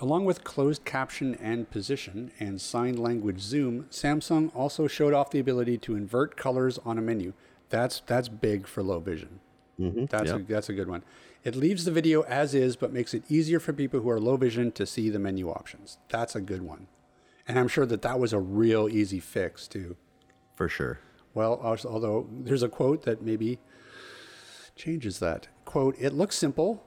Along 0.00 0.24
with 0.24 0.42
closed 0.42 0.84
caption 0.84 1.36
and 1.36 1.70
position 1.70 2.32
and 2.40 2.60
sign 2.60 2.96
language 2.96 3.40
zoom, 3.40 3.86
Samsung 3.90 4.54
also 4.56 4.88
showed 4.88 5.14
off 5.14 5.30
the 5.30 5.38
ability 5.38 5.78
to 5.78 5.94
invert 5.94 6.36
colors 6.36 6.78
on 6.84 6.98
a 6.98 7.02
menu. 7.02 7.34
That's 7.68 8.02
that's 8.04 8.28
big 8.28 8.66
for 8.66 8.82
low 8.82 8.98
vision. 8.98 9.38
Mm-hmm. 9.78 10.06
That's 10.06 10.30
yeah. 10.30 10.36
a, 10.36 10.38
that's 10.40 10.68
a 10.68 10.72
good 10.72 10.88
one. 10.88 11.04
It 11.44 11.56
leaves 11.56 11.84
the 11.84 11.90
video 11.90 12.22
as 12.22 12.54
is, 12.54 12.76
but 12.76 12.92
makes 12.92 13.14
it 13.14 13.24
easier 13.28 13.58
for 13.58 13.72
people 13.72 14.00
who 14.00 14.08
are 14.10 14.20
low 14.20 14.36
vision 14.36 14.70
to 14.72 14.86
see 14.86 15.10
the 15.10 15.18
menu 15.18 15.50
options. 15.50 15.98
That's 16.08 16.36
a 16.36 16.40
good 16.40 16.62
one, 16.62 16.86
and 17.48 17.58
I'm 17.58 17.68
sure 17.68 17.86
that 17.86 18.02
that 18.02 18.20
was 18.20 18.32
a 18.32 18.38
real 18.38 18.88
easy 18.88 19.18
fix 19.20 19.66
too. 19.66 19.96
for 20.54 20.68
sure. 20.68 21.00
Well, 21.34 21.60
although 21.62 22.28
there's 22.30 22.62
a 22.62 22.68
quote 22.68 23.02
that 23.02 23.22
maybe 23.22 23.58
changes 24.76 25.18
that. 25.18 25.48
Quote, 25.64 25.96
it 25.98 26.12
looks 26.12 26.36
simple, 26.36 26.84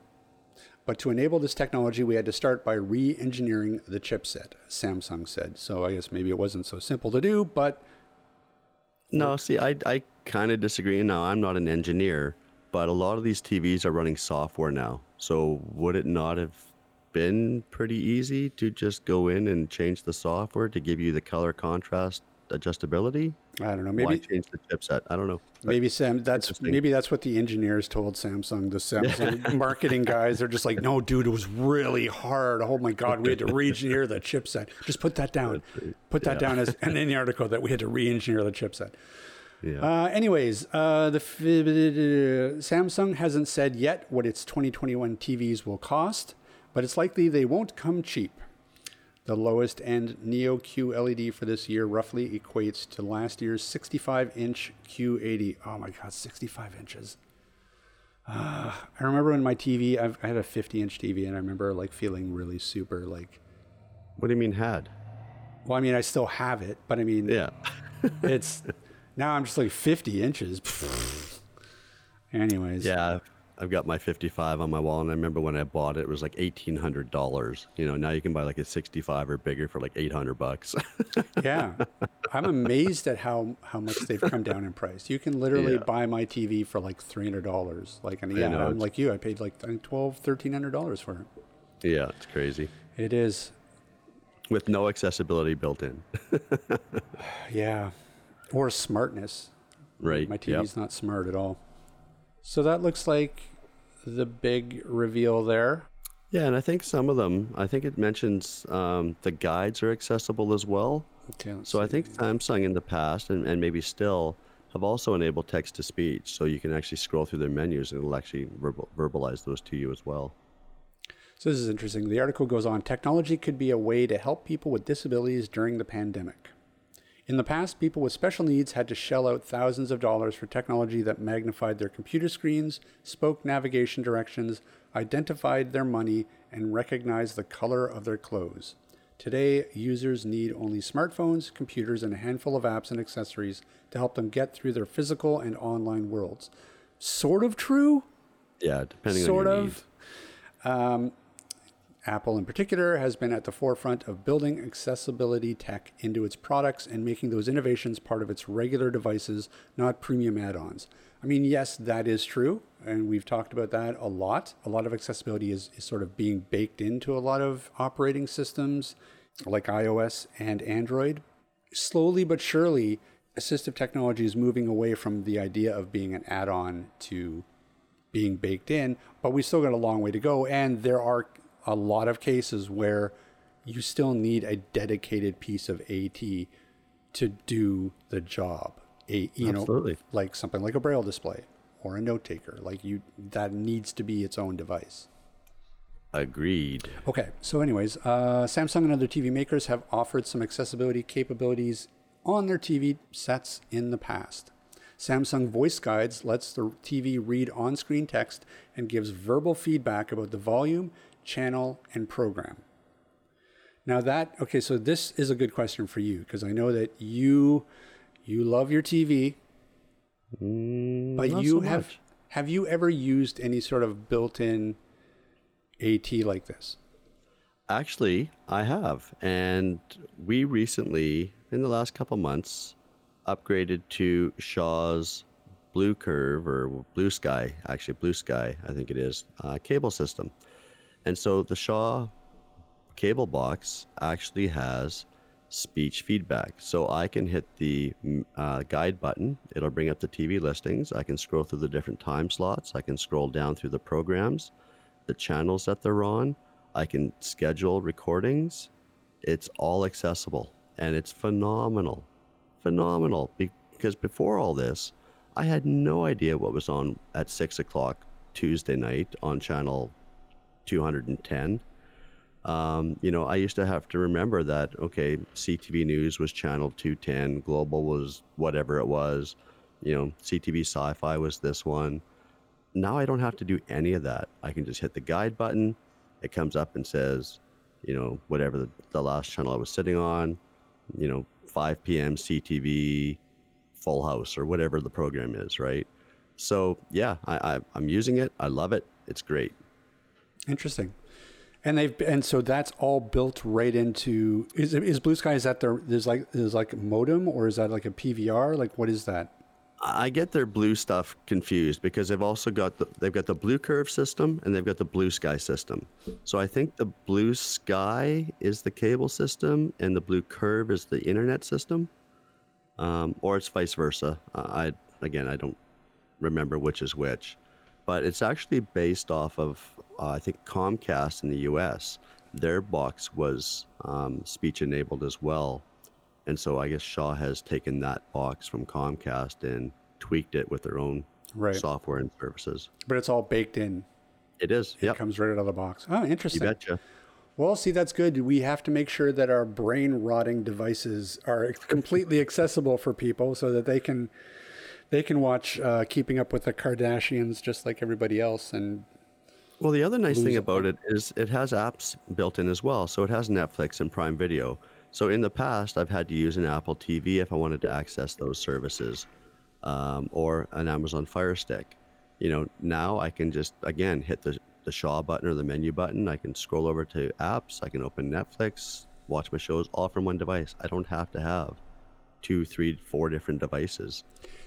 but 0.85 0.99
to 0.99 1.09
enable 1.09 1.39
this 1.39 1.53
technology, 1.55 2.03
we 2.03 2.15
had 2.15 2.25
to 2.25 2.31
start 2.31 2.63
by 2.63 2.73
re 2.73 3.15
engineering 3.19 3.81
the 3.87 3.99
chipset, 3.99 4.51
Samsung 4.69 5.27
said. 5.27 5.57
So 5.57 5.83
I 5.83 5.95
guess 5.95 6.11
maybe 6.11 6.29
it 6.29 6.37
wasn't 6.37 6.65
so 6.67 6.79
simple 6.79 7.11
to 7.11 7.19
do, 7.19 7.43
but 7.43 7.81
No, 9.11 9.35
see, 9.37 9.57
I, 9.57 9.75
I 9.85 10.03
kind 10.25 10.51
of 10.51 10.59
disagree. 10.59 11.01
Now, 11.03 11.23
I'm 11.23 11.41
not 11.41 11.57
an 11.57 11.67
engineer, 11.67 12.35
but 12.75 12.89
a 12.89 12.91
lot 12.91 13.17
of 13.17 13.23
these 13.23 13.41
TVs 13.41 13.85
are 13.85 13.91
running 13.91 14.17
software 14.17 14.69
now. 14.69 14.99
So, 15.17 15.61
would 15.75 15.95
it 15.95 16.05
not 16.05 16.37
have 16.37 16.51
been 17.13 17.63
pretty 17.71 17.95
easy 17.95 18.49
to 18.49 18.69
just 18.69 19.05
go 19.05 19.29
in 19.29 19.47
and 19.47 19.69
change 19.69 20.03
the 20.03 20.11
software 20.11 20.67
to 20.67 20.81
give 20.81 20.99
you 20.99 21.13
the 21.13 21.21
color 21.21 21.53
contrast 21.53 22.21
adjustability? 22.49 23.33
I 23.61 23.67
don't 23.67 23.85
know. 23.85 23.91
Why 23.91 24.09
Maybe 24.09 24.19
change 24.19 24.47
the 24.51 24.57
chipset? 24.57 24.99
I 25.09 25.15
don't 25.15 25.27
know. 25.27 25.39
Maybe 25.63 25.87
Sam 25.87 26.21
that's 26.21 26.61
maybe 26.61 26.91
that's 26.91 27.09
what 27.09 27.21
the 27.21 27.37
engineers 27.37 27.87
told 27.87 28.15
Samsung, 28.15 28.69
the 28.71 28.79
Samsung 28.79 29.53
marketing 29.57 30.03
guys. 30.03 30.39
They're 30.39 30.49
just 30.49 30.65
like, 30.65 30.81
no, 30.81 30.99
dude, 30.99 31.27
it 31.27 31.29
was 31.29 31.47
really 31.47 32.07
hard. 32.07 32.61
Oh 32.61 32.77
my 32.77 32.91
god, 32.91 33.21
we 33.21 33.29
had 33.29 33.39
to 33.39 33.45
re-engineer 33.45 34.05
the 34.05 34.19
chipset. 34.19 34.67
Just 34.83 34.99
put 34.99 35.15
that 35.15 35.31
down. 35.31 35.63
Put 36.09 36.23
that 36.23 36.39
down 36.39 36.59
as 36.59 36.75
and 36.81 36.97
in 36.97 37.07
the 37.07 37.15
article 37.23 37.47
that 37.47 37.61
we 37.61 37.69
had 37.69 37.79
to 37.79 37.87
re-engineer 37.87 38.43
the 38.43 38.51
chipset. 38.51 38.91
Yeah. 39.65 39.79
Uh, 39.79 40.05
anyways, 40.07 40.67
uh, 40.73 41.09
the 41.09 41.17
f- 41.17 41.39
Samsung 42.59 43.15
hasn't 43.15 43.47
said 43.47 43.75
yet 43.75 44.05
what 44.09 44.25
its 44.25 44.45
2021 44.45 45.17
TVs 45.17 45.65
will 45.65 45.77
cost, 45.77 46.35
but 46.73 46.83
it's 46.83 46.95
likely 46.97 47.27
they 47.27 47.45
won't 47.45 47.75
come 47.75 48.01
cheap. 48.03 48.31
The 49.25 49.35
lowest 49.35 49.81
end 49.83 50.17
Neo 50.23 50.57
Q 50.59 50.93
LED 50.93 51.33
for 51.33 51.45
this 51.45 51.67
year 51.67 51.85
roughly 51.85 52.39
equates 52.39 52.87
to 52.91 53.01
last 53.01 53.41
year's 53.41 53.63
65 53.63 54.31
inch 54.37 54.71
Q80. 54.87 55.55
Oh 55.65 55.79
my 55.79 55.89
God, 55.89 56.13
65 56.13 56.75
inches. 56.79 57.17
Uh, 58.27 58.71
I 58.99 59.03
remember 59.03 59.31
when 59.31 59.41
my 59.43 59.55
TV, 59.55 59.99
I've, 59.99 60.17
I 60.23 60.27
had 60.27 60.37
a 60.37 60.43
50 60.43 60.81
inch 60.81 60.99
TV, 60.99 61.25
and 61.27 61.35
I 61.35 61.39
remember 61.39 61.73
like 61.73 61.91
feeling 61.91 62.33
really 62.33 62.59
super 62.59 63.05
like. 63.05 63.39
what 64.17 64.27
do 64.27 64.33
you 64.33 64.39
mean 64.39 64.53
had? 64.53 64.89
Well, 65.65 65.77
I 65.77 65.81
mean, 65.81 65.95
I 65.95 66.01
still 66.01 66.27
have 66.27 66.61
it, 66.61 66.77
but 66.87 66.99
I 66.99 67.03
mean, 67.03 67.27
Yeah. 67.27 67.49
it's 68.23 68.61
now 69.17 69.33
I'm 69.33 69.45
just 69.45 69.57
like 69.57 69.71
50 69.71 70.21
inches. 70.23 70.61
Anyways, 72.33 72.85
Yeah. 72.85 73.19
I've 73.57 73.69
got 73.69 73.87
my 73.87 73.97
55 73.97 74.59
on 74.59 74.69
my 74.69 74.81
wall, 74.81 74.99
and 74.99 75.09
I 75.09 75.13
remember 75.13 75.39
when 75.39 75.55
I 75.55 75.63
bought 75.63 75.95
it, 75.95 76.01
it 76.01 76.09
was 76.09 76.21
like 76.21 76.35
$1,800. 76.35 77.67
You 77.77 77.85
know, 77.87 77.95
now 77.95 78.09
you 78.09 78.19
can 78.19 78.33
buy 78.33 78.43
like 78.43 78.57
a 78.57 78.65
65 78.65 79.29
or 79.29 79.37
bigger 79.37 79.69
for 79.69 79.79
like 79.79 79.93
800 79.95 80.33
bucks. 80.33 80.75
yeah. 81.41 81.71
I'm 82.33 82.43
amazed 82.43 83.07
at 83.07 83.19
how 83.19 83.55
how 83.61 83.79
much 83.79 83.97
they've 84.09 84.19
come 84.19 84.43
down 84.43 84.65
in 84.65 84.73
price. 84.73 85.09
You 85.09 85.19
can 85.19 85.39
literally 85.39 85.75
Yeah. 85.75 85.85
buy 85.87 86.05
my 86.05 86.25
TV 86.25 86.67
for 86.67 86.81
like 86.81 87.01
three 87.01 87.23
hundred 87.23 87.45
dollars. 87.45 88.01
Like, 88.03 88.21
and 88.23 88.35
yeah, 88.35 88.49
know, 88.49 88.67
I'm 88.67 88.77
like 88.77 88.97
you. 88.97 89.13
I 89.13 89.17
paid 89.17 89.39
like 89.39 89.53
I 89.63 89.67
think 89.67 89.83
twelve, 89.83 90.17
thirteen 90.17 90.51
hundred 90.51 90.71
dollars 90.71 90.99
for 90.99 91.13
it. 91.21 91.27
yeah, 91.87 92.09
it's 92.09 92.25
crazy. 92.25 92.67
It 92.97 93.13
is, 93.13 93.53
With 94.49 94.67
no 94.67 94.89
accessibility 94.89 95.53
built 95.53 95.81
in. 95.81 96.03
yeah, 97.53 97.91
or 98.51 98.69
smartness. 98.69 99.49
Right. 99.99 100.27
My 100.27 100.35
yep. 100.35 100.61
TV's 100.61 100.77
not 100.77 100.91
smart 100.91 101.27
at 101.27 101.35
all. 101.35 101.57
So 102.41 102.61
that 102.63 102.81
looks 102.83 103.07
like 103.07 103.41
the 104.05 104.25
big 104.25 104.81
reveal 104.85 105.43
there. 105.43 105.83
Yeah, 106.31 106.47
and 106.47 106.55
I 106.55 106.61
think 106.61 106.83
some 106.83 107.09
of 107.09 107.17
them, 107.17 107.53
I 107.55 107.65
think 107.65 107.85
it 107.85 107.97
mentions 107.97 108.65
um, 108.69 109.15
the 109.21 109.31
guides 109.31 109.81
are 109.83 109.91
accessible 109.91 110.53
as 110.53 110.65
well. 110.65 111.05
Okay, 111.31 111.55
So 111.63 111.81
I 111.81 111.87
think 111.87 112.07
Samsung 112.09 112.63
in 112.63 112.73
the 112.73 112.81
past, 112.81 113.29
and, 113.29 113.47
and 113.47 113.59
maybe 113.59 113.81
still, 113.81 114.35
have 114.73 114.83
also 114.83 115.13
enabled 115.13 115.47
text 115.47 115.75
to 115.75 115.83
speech. 115.83 116.35
So 116.35 116.45
you 116.45 116.59
can 116.59 116.73
actually 116.73 116.97
scroll 116.97 117.25
through 117.25 117.39
their 117.39 117.49
menus 117.49 117.93
and 117.93 117.99
it'll 117.99 118.15
actually 118.15 118.47
verbal, 118.59 118.89
verbalize 118.97 119.45
those 119.45 119.61
to 119.61 119.77
you 119.77 119.91
as 119.91 120.05
well. 120.05 120.33
So 121.37 121.49
this 121.49 121.59
is 121.59 121.69
interesting. 121.69 122.09
The 122.09 122.19
article 122.19 122.45
goes 122.45 122.65
on 122.65 122.81
technology 122.81 123.37
could 123.37 123.57
be 123.57 123.71
a 123.71 123.77
way 123.77 124.05
to 124.05 124.17
help 124.17 124.45
people 124.45 124.71
with 124.71 124.83
disabilities 124.83 125.47
during 125.47 125.77
the 125.77 125.85
pandemic. 125.85 126.49
In 127.27 127.37
the 127.37 127.43
past, 127.43 127.79
people 127.79 128.03
with 128.03 128.13
special 128.13 128.45
needs 128.45 128.73
had 128.73 128.87
to 128.87 128.95
shell 128.95 129.27
out 129.27 129.43
thousands 129.43 129.89
of 129.89 129.99
dollars 129.99 130.35
for 130.35 130.45
technology 130.45 131.01
that 131.01 131.19
magnified 131.19 131.79
their 131.79 131.89
computer 131.89 132.29
screens, 132.29 132.79
spoke 133.01 133.43
navigation 133.43 134.03
directions, 134.03 134.61
identified 134.95 135.73
their 135.73 135.83
money, 135.85 136.27
and 136.51 136.73
recognized 136.73 137.35
the 137.35 137.43
color 137.43 137.87
of 137.87 138.05
their 138.05 138.17
clothes. 138.17 138.75
Today, 139.17 139.65
users 139.73 140.23
need 140.25 140.53
only 140.53 140.79
smartphones, 140.79 141.51
computers, 141.51 142.03
and 142.03 142.13
a 142.13 142.17
handful 142.17 142.55
of 142.55 142.63
apps 142.63 142.91
and 142.91 142.99
accessories 142.99 143.63
to 143.89 143.97
help 143.97 144.13
them 144.13 144.29
get 144.29 144.53
through 144.53 144.73
their 144.73 144.85
physical 144.85 145.39
and 145.39 145.57
online 145.57 146.11
worlds. 146.11 146.51
Sort 146.99 147.43
of 147.43 147.55
true, 147.55 148.03
Yeah, 148.61 148.83
depending 148.87 149.23
sort 149.23 149.47
on 149.47 149.55
your 149.55 149.63
of. 149.63 149.87
Um, 150.63 151.03
need. 151.03 151.11
Apple, 152.07 152.37
in 152.37 152.45
particular, 152.45 152.97
has 152.97 153.15
been 153.15 153.33
at 153.33 153.45
the 153.45 153.51
forefront 153.51 154.07
of 154.07 154.23
building 154.23 154.59
accessibility 154.59 155.55
tech 155.55 155.91
into 155.99 156.23
its 156.23 156.35
products 156.35 156.85
and 156.85 157.03
making 157.03 157.31
those 157.31 157.47
innovations 157.47 157.97
part 157.97 158.21
of 158.21 158.29
its 158.29 158.47
regular 158.47 158.91
devices, 158.91 159.49
not 159.75 160.01
premium 160.01 160.37
add 160.37 160.55
ons. 160.55 160.87
I 161.23 161.27
mean, 161.27 161.43
yes, 161.43 161.75
that 161.77 162.07
is 162.07 162.23
true, 162.23 162.61
and 162.85 163.07
we've 163.07 163.25
talked 163.25 163.53
about 163.53 163.71
that 163.71 163.97
a 163.99 164.07
lot. 164.07 164.53
A 164.65 164.69
lot 164.69 164.85
of 164.85 164.93
accessibility 164.93 165.51
is, 165.51 165.71
is 165.75 165.83
sort 165.83 166.03
of 166.03 166.15
being 166.15 166.45
baked 166.51 166.81
into 166.81 167.17
a 167.17 167.19
lot 167.19 167.41
of 167.41 167.71
operating 167.79 168.27
systems 168.27 168.95
like 169.45 169.65
iOS 169.65 170.27
and 170.37 170.61
Android. 170.61 171.23
Slowly 171.73 172.23
but 172.23 172.39
surely, 172.39 172.99
assistive 173.37 173.75
technology 173.75 174.25
is 174.25 174.35
moving 174.35 174.67
away 174.67 174.93
from 174.93 175.23
the 175.23 175.39
idea 175.39 175.75
of 175.75 175.91
being 175.91 176.13
an 176.13 176.23
add 176.27 176.47
on 176.47 176.87
to 176.99 177.43
being 178.11 178.35
baked 178.35 178.69
in, 178.69 178.95
but 179.21 179.33
we 179.33 179.41
still 179.41 179.61
got 179.61 179.73
a 179.73 179.77
long 179.77 180.01
way 180.01 180.11
to 180.11 180.19
go. 180.19 180.45
And 180.45 180.83
there 180.83 181.01
are 181.01 181.27
a 181.65 181.75
lot 181.75 182.07
of 182.07 182.19
cases 182.19 182.69
where 182.69 183.13
you 183.63 183.81
still 183.81 184.13
need 184.13 184.43
a 184.43 184.57
dedicated 184.57 185.39
piece 185.39 185.69
of 185.69 185.81
AT 185.89 186.21
to 187.13 187.29
do 187.45 187.91
the 188.09 188.21
job. 188.21 188.79
A 189.09 189.29
you 189.35 189.49
Absolutely. 189.49 189.93
know, 189.93 189.97
like 190.11 190.35
something 190.35 190.61
like 190.61 190.75
a 190.75 190.79
braille 190.79 191.03
display 191.03 191.43
or 191.83 191.95
a 191.95 192.01
note 192.01 192.23
taker. 192.23 192.57
Like 192.61 192.83
you, 192.83 193.01
that 193.17 193.53
needs 193.53 193.93
to 193.93 194.03
be 194.03 194.23
its 194.23 194.37
own 194.37 194.55
device. 194.55 195.07
Agreed. 196.13 196.89
Okay, 197.07 197.29
so 197.41 197.61
anyways, 197.61 197.97
uh, 197.97 198.45
Samsung 198.45 198.85
and 198.85 198.93
other 198.93 199.07
TV 199.07 199.31
makers 199.31 199.65
have 199.65 199.83
offered 199.91 200.25
some 200.25 200.41
accessibility 200.41 201.03
capabilities 201.03 201.89
on 202.25 202.47
their 202.47 202.57
TV 202.57 202.97
sets 203.11 203.61
in 203.69 203.91
the 203.91 203.97
past. 203.97 204.51
Samsung 204.97 205.49
Voice 205.49 205.77
Guides 205.79 206.23
lets 206.23 206.53
the 206.53 206.71
TV 206.83 207.19
read 207.21 207.49
on 207.49 207.75
screen 207.75 208.07
text 208.07 208.45
and 208.77 208.87
gives 208.87 209.09
verbal 209.09 209.53
feedback 209.53 210.11
about 210.11 210.31
the 210.31 210.37
volume, 210.37 210.91
channel, 211.25 211.81
and 211.93 212.07
program. 212.07 212.57
Now 213.85 214.01
that 214.01 214.33
okay, 214.41 214.59
so 214.61 214.77
this 214.77 215.11
is 215.17 215.29
a 215.29 215.35
good 215.35 215.53
question 215.53 215.85
for 215.87 215.99
you 215.99 216.19
because 216.19 216.43
I 216.43 216.51
know 216.51 216.71
that 216.71 216.93
you 216.99 217.65
you 218.23 218.43
love 218.43 218.71
your 218.71 218.81
TV, 218.81 219.35
Mm, 220.41 221.15
but 221.15 221.29
you 221.43 221.59
so 221.59 221.59
have 221.61 221.81
much. 221.81 221.99
have 222.29 222.49
you 222.49 222.67
ever 222.67 222.89
used 222.89 223.39
any 223.39 223.59
sort 223.61 223.83
of 223.83 224.09
built-in 224.09 224.75
AT 225.79 226.11
like 226.25 226.45
this? 226.47 226.77
Actually, 227.69 228.31
I 228.47 228.63
have. 228.63 229.13
And 229.21 229.79
we 230.23 230.43
recently, 230.43 231.33
in 231.51 231.61
the 231.61 231.67
last 231.67 231.93
couple 231.93 232.17
months, 232.17 232.75
upgraded 233.27 233.81
to 233.89 234.33
Shaw's 234.37 235.23
Blue 235.73 235.95
Curve 235.95 236.47
or 236.47 236.69
Blue 236.93 237.09
Sky, 237.09 237.53
actually, 237.67 237.95
Blue 237.95 238.13
Sky, 238.13 238.55
I 238.67 238.73
think 238.73 238.91
it 238.91 238.97
is, 238.97 239.25
uh, 239.43 239.57
cable 239.63 239.91
system. 239.91 240.29
And 241.05 241.17
so 241.17 241.43
the 241.43 241.55
Shaw 241.55 242.07
cable 242.95 243.27
box 243.27 243.87
actually 244.01 244.47
has 244.47 245.05
speech 245.49 246.01
feedback. 246.01 246.55
So 246.57 246.89
I 246.89 247.07
can 247.07 247.27
hit 247.27 247.45
the 247.57 247.93
mm, 248.03 248.25
uh, 248.35 248.63
guide 248.63 248.99
button, 248.99 249.37
it'll 249.55 249.69
bring 249.69 249.89
up 249.89 249.99
the 249.99 250.07
TV 250.07 250.41
listings. 250.41 250.91
I 250.91 251.03
can 251.03 251.17
scroll 251.17 251.43
through 251.43 251.59
the 251.59 251.69
different 251.69 251.99
time 251.99 252.29
slots, 252.29 252.73
I 252.75 252.81
can 252.81 252.97
scroll 252.97 253.29
down 253.29 253.55
through 253.55 253.69
the 253.69 253.79
programs, 253.79 254.51
the 255.05 255.13
channels 255.13 255.65
that 255.65 255.81
they're 255.81 256.03
on, 256.03 256.35
I 256.73 256.85
can 256.85 257.13
schedule 257.19 257.81
recordings. 257.81 258.69
It's 259.21 259.49
all 259.57 259.85
accessible 259.85 260.53
and 260.77 260.95
it's 260.95 261.11
phenomenal. 261.11 262.05
Phenomenal. 262.61 263.31
Because 263.37 263.95
before 263.95 264.39
all 264.39 264.53
this, 264.53 264.91
I 265.37 265.45
had 265.45 265.65
no 265.65 266.05
idea 266.05 266.37
what 266.37 266.53
was 266.53 266.69
on 266.69 266.99
at 267.13 267.29
six 267.29 267.59
o'clock 267.59 268.05
Tuesday 268.33 268.75
night 268.75 269.15
on 269.23 269.39
channel 269.39 269.93
210 270.65 271.59
um, 272.45 272.95
you 273.01 273.09
know, 273.09 273.25
I 273.25 273.37
used 273.37 273.55
to 273.55 273.65
have 273.65 273.87
to 273.89 273.97
remember 273.97 274.43
that, 274.43 274.77
okay, 274.79 275.17
CTV 275.33 275.83
News 275.83 276.19
was 276.19 276.31
channel 276.31 276.71
210, 276.77 277.41
Global 277.41 277.83
was 277.83 278.21
whatever 278.35 278.77
it 278.77 278.85
was, 278.85 279.35
you 279.81 279.95
know, 279.95 280.11
CTV 280.21 280.61
Sci 280.61 280.93
Fi 280.93 281.17
was 281.17 281.39
this 281.39 281.65
one. 281.65 282.01
Now 282.75 282.99
I 282.99 283.05
don't 283.05 283.19
have 283.19 283.35
to 283.37 283.45
do 283.45 283.59
any 283.67 283.93
of 283.93 284.03
that. 284.03 284.29
I 284.43 284.51
can 284.51 284.63
just 284.63 284.79
hit 284.79 284.93
the 284.93 284.99
guide 284.99 285.35
button. 285.37 285.75
It 286.21 286.31
comes 286.31 286.55
up 286.55 286.75
and 286.75 286.85
says, 286.85 287.39
you 287.83 287.95
know, 287.95 288.19
whatever 288.27 288.59
the, 288.59 288.69
the 288.91 289.01
last 289.01 289.31
channel 289.31 289.53
I 289.53 289.57
was 289.57 289.71
sitting 289.71 289.97
on, 289.97 290.37
you 290.95 291.07
know, 291.07 291.25
5 291.47 291.83
p.m. 291.83 292.15
CTV, 292.15 293.17
Full 293.73 294.05
House, 294.05 294.37
or 294.37 294.45
whatever 294.45 294.81
the 294.81 294.89
program 294.89 295.33
is, 295.33 295.59
right? 295.59 295.87
So, 296.35 296.77
yeah, 296.91 297.15
I, 297.25 297.55
I, 297.55 297.59
I'm 297.73 297.89
using 297.89 298.17
it. 298.17 298.31
I 298.39 298.47
love 298.47 298.71
it. 298.71 298.85
It's 299.07 299.23
great. 299.23 299.53
Interesting. 300.47 300.93
And 301.63 301.77
they've 301.77 301.99
and 302.01 302.23
so 302.23 302.41
that's 302.41 302.71
all 302.77 302.99
built 302.99 303.41
right 303.43 303.73
into 303.73 304.47
is 304.53 304.75
is 304.75 304.99
Blue 304.99 305.15
Sky 305.15 305.33
is 305.33 305.43
that 305.43 305.59
their 305.59 305.81
there's 305.83 306.05
like 306.05 306.31
there's 306.31 306.53
like 306.53 306.77
modem 306.77 307.27
or 307.27 307.47
is 307.47 307.55
that 307.55 307.71
like 307.71 307.85
a 307.85 307.91
PVR 307.91 308.55
like 308.55 308.77
what 308.77 308.87
is 308.87 309.05
that? 309.05 309.33
I 309.81 310.09
get 310.09 310.31
their 310.31 310.45
blue 310.45 310.73
stuff 310.73 311.15
confused 311.27 311.81
because 311.81 312.07
they've 312.07 312.21
also 312.21 312.49
got 312.49 312.77
the, 312.77 312.87
they've 312.99 313.11
got 313.11 313.25
the 313.25 313.35
blue 313.35 313.59
curve 313.59 313.89
system 313.89 314.39
and 314.43 314.55
they've 314.55 314.65
got 314.65 314.77
the 314.77 314.85
blue 314.85 315.11
sky 315.11 315.37
system. 315.37 315.85
So 316.23 316.39
I 316.39 316.47
think 316.47 316.75
the 316.75 316.85
blue 316.85 317.33
sky 317.33 318.31
is 318.39 318.61
the 318.61 318.71
cable 318.71 319.09
system 319.09 319.73
and 319.79 319.95
the 319.95 320.01
blue 320.01 320.21
curve 320.21 320.71
is 320.71 320.85
the 320.85 321.01
internet 321.01 321.43
system, 321.43 321.89
um, 322.79 323.15
or 323.21 323.37
it's 323.37 323.47
vice 323.47 323.73
versa. 323.73 324.19
I 324.33 324.71
again 325.01 325.27
I 325.27 325.35
don't 325.35 325.57
remember 326.19 326.57
which 326.57 326.81
is 326.81 326.95
which, 326.95 327.37
but 327.85 328.03
it's 328.03 328.21
actually 328.21 328.61
based 328.61 329.11
off 329.11 329.37
of 329.37 329.74
uh, 329.99 330.09
I 330.09 330.19
think 330.19 330.43
Comcast 330.45 331.23
in 331.23 331.29
the 331.29 331.39
U.S. 331.39 331.99
Their 332.33 332.61
box 332.61 333.13
was 333.13 333.65
um, 333.83 334.21
speech 334.25 334.61
enabled 334.61 335.03
as 335.03 335.21
well, 335.21 335.63
and 336.27 336.37
so 336.37 336.59
I 336.59 336.67
guess 336.67 336.81
Shaw 336.81 337.13
has 337.13 337.41
taken 337.41 337.79
that 337.81 338.01
box 338.13 338.47
from 338.47 338.65
Comcast 338.65 339.43
and 339.43 339.71
tweaked 339.99 340.35
it 340.35 340.49
with 340.51 340.63
their 340.63 340.79
own 340.79 341.03
right. 341.33 341.55
software 341.55 341.99
and 341.99 342.11
services. 342.19 342.69
But 342.87 342.97
it's 342.97 343.09
all 343.09 343.21
baked 343.21 343.57
in. 343.57 343.83
It 344.39 344.51
is. 344.51 344.75
It 344.81 344.95
comes 344.95 345.17
right 345.17 345.31
out 345.31 345.37
of 345.37 345.45
the 345.45 345.53
box. 345.53 345.87
Oh, 345.89 346.05
interesting. 346.05 346.41
You 346.41 346.49
betcha. 346.49 346.79
Well, 347.37 347.55
see, 347.55 347.71
that's 347.71 347.91
good. 347.91 348.21
We 348.21 348.41
have 348.41 348.63
to 348.63 348.71
make 348.71 348.87
sure 348.87 349.11
that 349.11 349.29
our 349.29 349.43
brain 349.43 349.95
rotting 349.95 350.43
devices 350.43 351.19
are 351.25 351.51
completely 351.67 352.21
accessible 352.21 352.77
for 352.77 352.93
people 352.93 353.35
so 353.35 353.51
that 353.51 353.65
they 353.65 353.79
can 353.79 354.09
they 354.89 355.03
can 355.03 355.19
watch 355.19 355.59
uh, 355.59 355.83
Keeping 355.85 356.17
Up 356.19 356.31
with 356.31 356.43
the 356.43 356.53
Kardashians 356.53 357.41
just 357.41 357.65
like 357.65 357.81
everybody 357.81 358.21
else 358.21 358.53
and 358.53 358.85
well, 359.59 359.71
the 359.71 359.83
other 359.83 359.97
nice 359.97 360.21
thing 360.21 360.37
about 360.37 360.65
it 360.65 360.77
is 360.87 361.13
it 361.15 361.29
has 361.29 361.51
apps 361.51 361.95
built 362.15 362.39
in 362.39 362.49
as 362.49 362.63
well. 362.63 362.87
So 362.87 363.03
it 363.03 363.09
has 363.09 363.29
Netflix 363.29 363.79
and 363.81 363.91
Prime 363.91 364.17
Video. 364.17 364.59
So 364.91 365.09
in 365.09 365.21
the 365.21 365.29
past, 365.29 365.77
I've 365.77 365.89
had 365.89 366.07
to 366.09 366.13
use 366.13 366.37
an 366.37 366.45
Apple 366.45 366.75
TV 366.75 367.17
if 367.17 367.31
I 367.33 367.35
wanted 367.35 367.61
to 367.61 367.71
access 367.71 368.15
those 368.15 368.37
services, 368.37 369.07
um, 369.63 370.09
or 370.11 370.47
an 370.51 370.67
Amazon 370.67 371.05
Fire 371.05 371.35
Stick. 371.35 371.75
You 372.19 372.29
know, 372.29 372.47
now 372.61 372.99
I 372.99 373.09
can 373.09 373.31
just 373.31 373.53
again 373.63 374.01
hit 374.01 374.21
the 374.21 374.37
the 374.65 374.71
Shaw 374.71 375.01
button 375.01 375.29
or 375.29 375.33
the 375.33 375.43
menu 375.43 375.71
button. 375.71 376.07
I 376.07 376.17
can 376.17 376.35
scroll 376.35 376.67
over 376.67 376.83
to 376.85 377.11
apps. 377.19 377.59
I 377.63 377.69
can 377.69 377.81
open 377.83 378.11
Netflix, 378.11 378.87
watch 379.07 379.31
my 379.31 379.37
shows 379.37 379.69
all 379.73 379.87
from 379.87 380.05
one 380.05 380.17
device. 380.17 380.55
I 380.59 380.67
don't 380.67 380.87
have 380.87 381.11
to 381.11 381.21
have 381.21 381.61
two, 382.21 382.43
three, 382.43 382.75
four 382.83 383.09
different 383.09 383.39
devices. 383.39 384.03